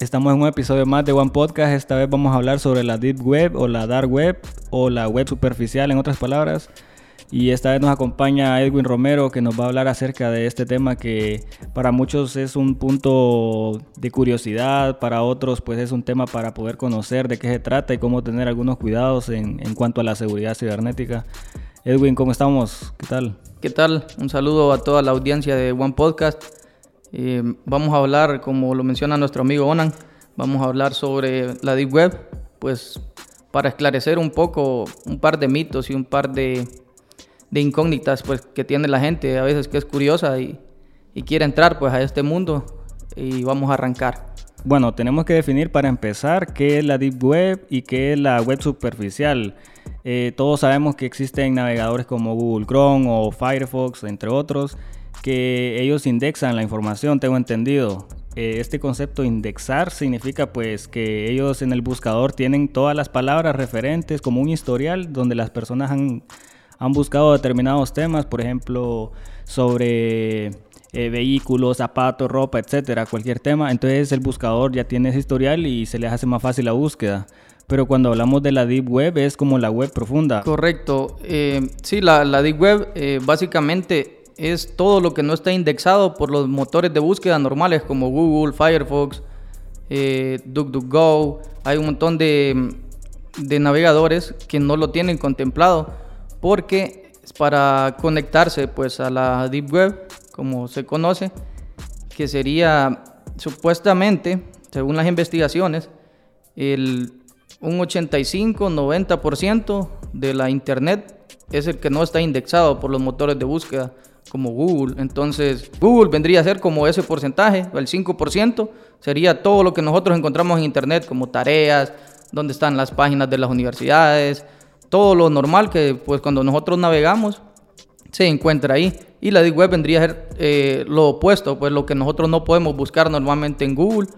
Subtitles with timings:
[0.00, 1.72] Estamos en un episodio más de One Podcast.
[1.72, 4.38] Esta vez vamos a hablar sobre la Deep Web o la Dark Web
[4.70, 6.70] o la web superficial, en otras palabras.
[7.30, 10.64] Y esta vez nos acompaña Edwin Romero que nos va a hablar acerca de este
[10.64, 11.44] tema que
[11.74, 16.78] para muchos es un punto de curiosidad, para otros pues es un tema para poder
[16.78, 20.14] conocer de qué se trata y cómo tener algunos cuidados en, en cuanto a la
[20.14, 21.26] seguridad cibernética.
[21.88, 22.92] Edwin, ¿cómo estamos?
[22.98, 23.38] ¿Qué tal?
[23.62, 24.06] ¿Qué tal?
[24.18, 26.44] Un saludo a toda la audiencia de One Podcast.
[27.12, 29.94] Eh, vamos a hablar, como lo menciona nuestro amigo Onan,
[30.36, 33.00] vamos a hablar sobre la Deep Web, pues
[33.50, 36.68] para esclarecer un poco un par de mitos y un par de
[37.52, 40.60] incógnitas pues que tiene la gente a veces que es curiosa y,
[41.14, 42.66] y quiere entrar pues a este mundo
[43.16, 44.34] y vamos a arrancar.
[44.64, 48.42] Bueno, tenemos que definir para empezar qué es la Deep Web y qué es la
[48.42, 49.54] web superficial.
[50.04, 54.76] Eh, todos sabemos que existen navegadores como Google Chrome o Firefox, entre otros,
[55.22, 58.08] que ellos indexan la información, tengo entendido.
[58.34, 63.54] Eh, este concepto indexar significa pues que ellos en el buscador tienen todas las palabras
[63.56, 66.22] referentes como un historial donde las personas han
[66.78, 69.12] han buscado determinados temas, por ejemplo,
[69.44, 70.52] sobre
[70.92, 73.70] eh, vehículos, zapatos, ropa, etcétera, cualquier tema.
[73.70, 77.26] Entonces el buscador ya tiene ese historial y se les hace más fácil la búsqueda.
[77.66, 80.42] Pero cuando hablamos de la Deep Web es como la web profunda.
[80.42, 81.18] Correcto.
[81.22, 86.30] Eh, sí, la, Deep Web eh, básicamente es todo lo que no está indexado por
[86.30, 89.22] los motores de búsqueda normales como Google, Firefox,
[89.90, 91.42] DuckDuckGo.
[91.64, 92.74] Hay un montón de,
[93.36, 95.92] de navegadores que no lo tienen contemplado
[96.40, 100.07] porque para conectarse pues a la Deep Web,
[100.38, 101.32] como se conoce,
[102.16, 103.02] que sería
[103.38, 105.90] supuestamente, según las investigaciones,
[106.54, 107.10] el,
[107.60, 111.18] un 85-90% de la Internet
[111.50, 113.92] es el que no está indexado por los motores de búsqueda
[114.30, 115.02] como Google.
[115.02, 120.16] Entonces, Google vendría a ser como ese porcentaje, el 5%, sería todo lo que nosotros
[120.16, 121.92] encontramos en Internet, como tareas,
[122.30, 124.44] donde están las páginas de las universidades,
[124.88, 127.42] todo lo normal que pues cuando nosotros navegamos
[128.10, 128.92] se encuentra ahí.
[129.20, 132.44] Y la Deep Web vendría a ser eh, lo opuesto, pues lo que nosotros no
[132.44, 134.08] podemos buscar normalmente en Google,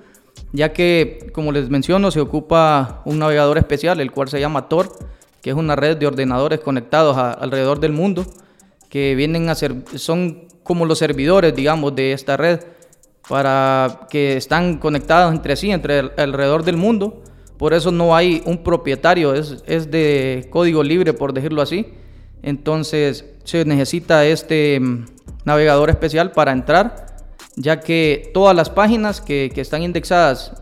[0.53, 4.93] ya que, como les menciono, se ocupa un navegador especial, el cual se llama Tor,
[5.41, 8.27] que es una red de ordenadores conectados alrededor del mundo,
[8.91, 12.61] que vienen a ser, son como los servidores, digamos, de esta red,
[13.29, 17.23] para que están conectados entre sí, entre alrededor del mundo,
[17.57, 21.95] por eso no hay un propietario, es, es de código libre, por decirlo así.
[22.43, 25.07] Entonces se necesita este mm,
[25.45, 27.07] navegador especial para entrar,
[27.57, 30.53] ya que todas las páginas que, que están indexadas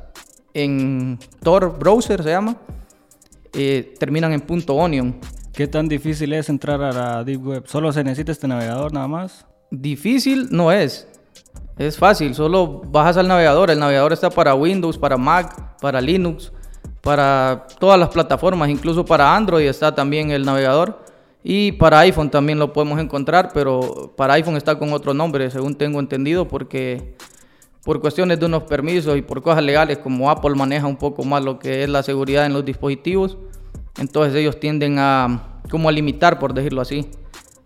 [0.54, 2.56] en Tor Browser, se llama,
[3.53, 5.21] eh, terminan en punto .onion.
[5.53, 7.65] ¿Qué tan difícil es entrar a la Deep Web?
[7.66, 9.44] ¿Solo se necesita este navegador nada más?
[9.71, 11.06] Difícil no es.
[11.77, 13.71] Es fácil, solo bajas al navegador.
[13.71, 16.53] El navegador está para Windows, para Mac, para Linux
[17.09, 21.04] para todas las plataformas, incluso para Android está también el navegador.
[21.43, 25.75] Y para iPhone también lo podemos encontrar, pero para iPhone está con otro nombre, según
[25.76, 27.15] tengo entendido, porque
[27.84, 31.43] por cuestiones de unos permisos y por cosas legales, como Apple maneja un poco más
[31.43, 33.38] lo que es la seguridad en los dispositivos,
[33.98, 37.09] entonces ellos tienden a como a limitar, por decirlo así,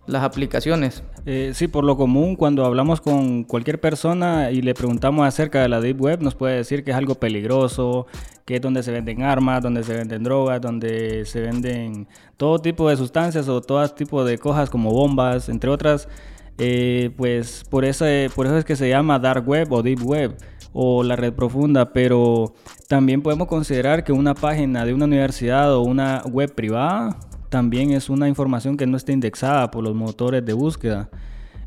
[0.05, 1.03] las aplicaciones.
[1.25, 5.69] Eh, sí, por lo común, cuando hablamos con cualquier persona y le preguntamos acerca de
[5.69, 8.07] la Deep Web, nos puede decir que es algo peligroso,
[8.45, 12.89] que es donde se venden armas, donde se venden drogas, donde se venden todo tipo
[12.89, 16.09] de sustancias o todo tipo de cosas como bombas, entre otras.
[16.57, 20.37] Eh, pues por eso, por eso es que se llama Dark Web o Deep Web
[20.73, 22.53] o la red profunda, pero
[22.87, 27.17] también podemos considerar que una página de una universidad o una web privada
[27.53, 31.11] también es una información que no está indexada por los motores de búsqueda.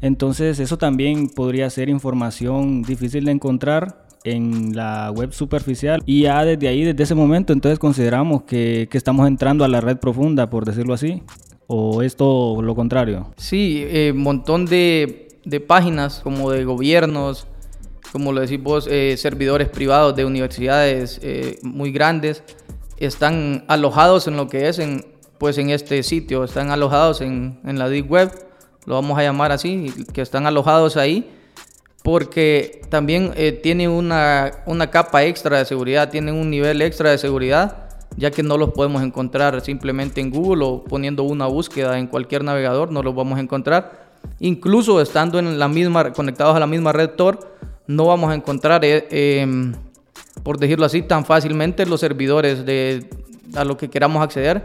[0.01, 6.45] Entonces eso también podría ser información difícil de encontrar en la web superficial y ya
[6.45, 10.51] desde ahí, desde ese momento, entonces consideramos que, que estamos entrando a la red profunda,
[10.51, 11.23] por decirlo así.
[11.69, 13.33] ¿O es todo lo contrario?
[13.37, 17.47] Sí, un eh, montón de, de, páginas como de gobiernos,
[18.11, 22.43] como lo decís vos, eh, servidores privados de universidades eh, muy grandes,
[22.97, 25.05] están alojados en lo que es en,
[25.39, 28.33] pues en este sitio, están alojados en, en la Deep Web,
[28.87, 31.31] lo vamos a llamar así, que están alojados ahí
[32.07, 37.19] porque también eh, tiene una, una, capa extra de seguridad, tiene un nivel extra de
[37.19, 42.07] seguridad, ya que no los podemos encontrar simplemente en Google o poniendo una búsqueda en
[42.07, 44.07] cualquier navegador, no los vamos a encontrar.
[44.39, 47.41] Incluso estando en la misma, conectados a la misma red Tor,
[47.89, 49.75] no vamos a encontrar, eh, em,
[50.45, 53.11] por decirlo así, tan fácilmente los servidores de,
[53.57, 54.65] a lo que queramos acceder,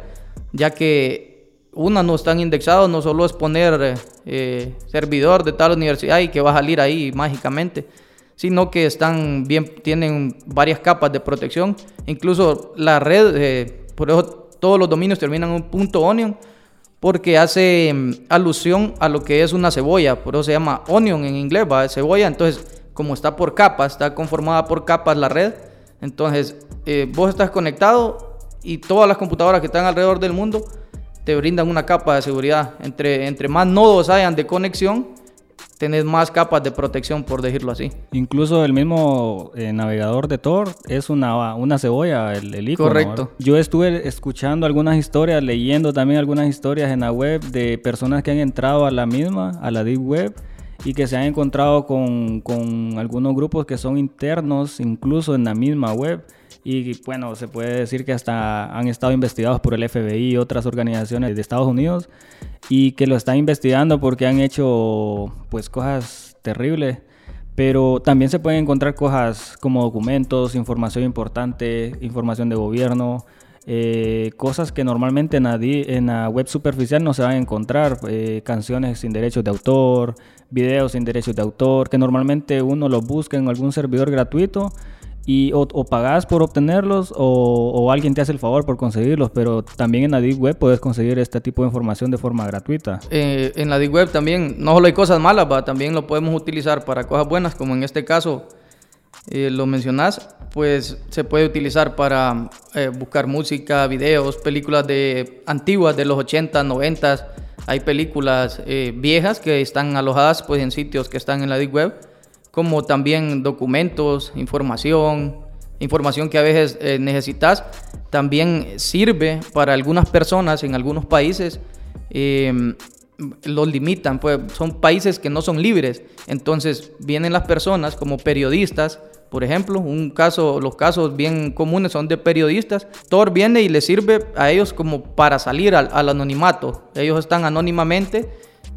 [0.53, 1.31] ya que
[1.73, 3.95] una no están indexados, no solo es poner
[4.25, 7.87] eh, servidor de tal universidad y que va a salir ahí mágicamente,
[8.35, 11.75] sino que están bien, tienen varias capas de protección.
[12.05, 16.37] Incluso la red, eh, por eso todos los dominios terminan en un punto onion,
[16.99, 21.25] porque hace mm, alusión a lo que es una cebolla, por eso se llama onion
[21.25, 25.53] en inglés, va, cebolla, entonces como está por capas, está conformada por capas la red,
[26.01, 26.55] entonces
[26.85, 28.30] eh, vos estás conectado
[28.63, 30.63] y todas las computadoras que están alrededor del mundo
[31.23, 32.75] te brindan una capa de seguridad.
[32.81, 35.07] Entre, entre más nodos hayan de conexión,
[35.77, 37.91] tenés más capas de protección, por decirlo así.
[38.11, 42.89] Incluso el mismo eh, navegador de Tor es una, una cebolla, el, el icono.
[42.89, 43.31] Correcto.
[43.39, 48.31] Yo estuve escuchando algunas historias, leyendo también algunas historias en la web de personas que
[48.31, 50.35] han entrado a la misma, a la Deep Web,
[50.83, 55.53] y que se han encontrado con, con algunos grupos que son internos, incluso en la
[55.53, 56.23] misma web
[56.63, 60.65] y bueno, se puede decir que hasta han estado investigados por el FBI y otras
[60.65, 62.09] organizaciones de Estados Unidos
[62.69, 66.99] y que lo están investigando porque han hecho pues cosas terribles.
[67.55, 73.25] Pero también se pueden encontrar cosas como documentos, información importante, información de gobierno,
[73.65, 77.99] eh, cosas que normalmente en la, en la, web superficial no se van a encontrar,
[78.07, 80.15] eh, canciones sin derechos de autor,
[80.49, 84.71] videos sin derechos de autor, que normalmente uno los busca en algún servidor gratuito
[85.25, 89.63] y o, o pagas por obtenerlos o, alguien te hace el favor por conseguirlos, pero
[89.63, 92.99] también en la Deep Web puedes conseguir este tipo de información de forma gratuita.
[93.09, 96.85] Eh, en la Deep Web también no solo hay cosas malas, también lo podemos utilizar
[96.85, 98.47] para cosas buenas, como en este caso
[99.29, 105.95] eh, lo mencionás, pues se puede utilizar para eh, buscar música, videos, películas de antiguas
[105.97, 107.33] de los 80, 90.
[107.67, 112.10] Hay películas viejas que están alojadas pues en sitios que están en la Deep Web
[112.51, 115.37] como también documentos, información,
[115.79, 117.63] información que a veces eh, necesitas,
[118.09, 121.59] también sirve para algunas personas en algunos países.
[122.09, 122.75] Em,
[123.43, 126.01] los limitan, pues son países que no son libres.
[126.27, 128.99] Entonces vienen las personas como periodistas,
[129.29, 132.85] por ejemplo, un caso, los casos bien comunes son de periodistas.
[133.07, 136.89] Tor viene y le sirve a ellos como para salir al, al anonimato.
[136.95, 138.29] Ellos están anónimamente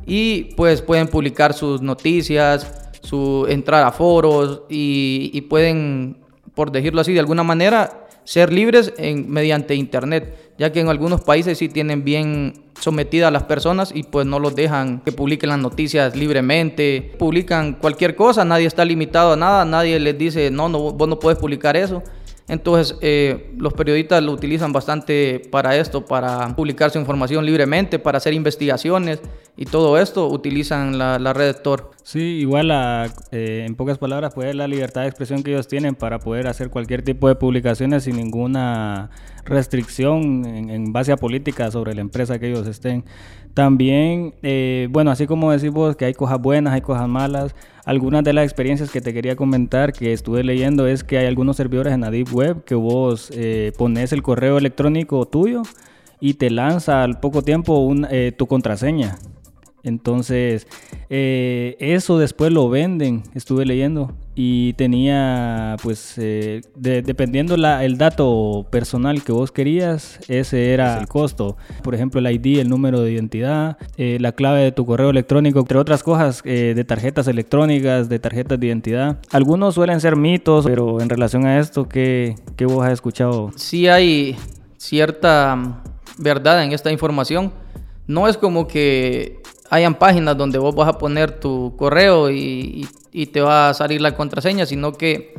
[0.06, 6.16] y pues pueden publicar sus noticias, su entrar a foros y, pueden,
[6.54, 11.20] por decirlo así, de alguna manera ser libres en, mediante internet, ya que en algunos
[11.20, 15.50] países sí tienen bien sometidas a las personas y pues no los dejan que publiquen
[15.50, 20.68] las noticias libremente, publican cualquier cosa, nadie está limitado a nada, nadie les dice, no,
[20.68, 22.02] no vos no puedes publicar eso.
[22.46, 28.18] Entonces, eh, los periodistas lo utilizan bastante para esto, para publicar su información libremente, para
[28.18, 29.20] hacer investigaciones
[29.56, 31.92] y todo esto utilizan la, red Tor.
[32.02, 32.70] Sí, igual
[33.32, 36.68] eh, en pocas palabras, pues la libertad de expresión que ellos tienen para poder hacer
[36.68, 39.10] cualquier tipo de publicaciones sin ninguna
[39.46, 43.04] restricción en, base a política sobre la empresa que ellos estén.
[43.54, 47.54] También, eh, bueno, así como decimos que hay cosas buenas, hay cosas malas,
[47.84, 51.56] algunas de las experiencias que te quería comentar que estuve leyendo es que hay algunos
[51.56, 55.62] servidores en la Deep Web que vos eh, pones el correo electrónico tuyo
[56.20, 59.18] y te lanza al poco tiempo eh, tu contraseña.
[59.84, 60.66] Entonces,
[61.10, 68.66] eh, eso después lo venden, estuve leyendo, y tenía, pues, eh, dependiendo la, el dato
[68.70, 71.56] personal que vos querías, ese era el costo.
[71.82, 75.60] Por ejemplo, el ID, el número de identidad, eh, la clave de tu correo electrónico,
[75.60, 79.18] entre otras cosas, de tarjetas electrónicas, de tarjetas de identidad.
[79.30, 83.52] Algunos suelen ser mitos, pero en relación a esto, ¿qué, qué vos has escuchado?
[83.56, 84.36] Sí hay
[84.78, 85.82] cierta
[86.18, 87.52] verdad en esta información.
[88.06, 92.88] No es como que hayan páginas donde vos vas a poner tu correo y,
[93.32, 95.34] te va a salir la contraseña, sino que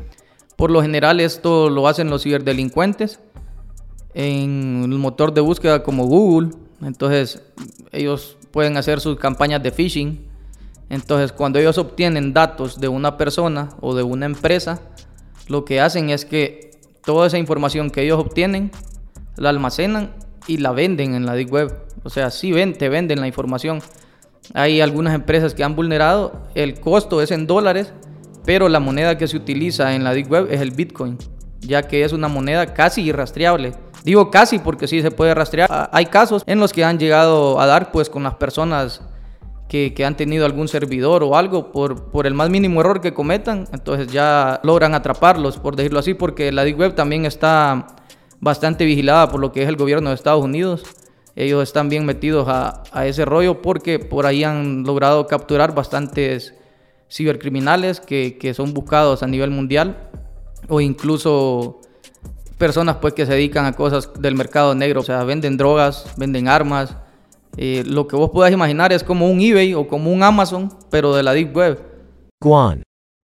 [0.56, 3.20] por lo general esto lo hacen los ciberdelincuentes
[4.14, 6.52] en el motor de búsqueda como Google.
[6.82, 7.42] Entonces
[7.92, 10.26] ellos pueden hacer sus campañas de phishing.
[10.90, 14.82] Entonces cuando ellos obtienen datos de una persona o de una empresa,
[15.48, 16.72] lo que hacen es que
[17.04, 18.72] toda esa información que ellos obtienen
[19.36, 20.14] la almacenan
[20.48, 21.74] y la venden en la deep web.
[22.04, 23.82] O sea, sí ven, te venden la información.
[24.54, 27.94] Hay algunas empresas que han vulnerado, el costo es en dólares,
[28.46, 31.18] pero la moneda que se utiliza en la Deep Web es el Bitcoin,
[31.62, 33.74] ya que es una moneda casi irrastreable.
[34.04, 35.68] Digo casi porque sí se puede rastrear.
[35.72, 39.02] Ah, hay casos en los que han llegado a dar pues con las personas
[39.68, 43.16] que, que, han tenido algún servidor o algo por, por el más mínimo error que
[43.16, 47.88] cometan, entonces ya logran atraparlos, por decirlo así, porque la Deep Web también está
[48.40, 50.84] bastante vigilada por lo que es el gobierno de Estados Unidos
[51.36, 56.54] ellos están bien metidos a, ese rollo porque por ahí han logrado capturar bastantes
[57.10, 60.10] cibercriminales que, son buscados a nivel mundial
[60.70, 61.82] o incluso
[62.58, 66.48] personas pues que se dedican a cosas del mercado negro, o sea, venden drogas, venden
[66.48, 66.96] armas
[67.58, 71.16] Eh, lo que vos puedas imaginar es como un eBay o como un Amazon, pero
[71.16, 71.80] de la Deep Web.
[72.44, 72.84] Guan.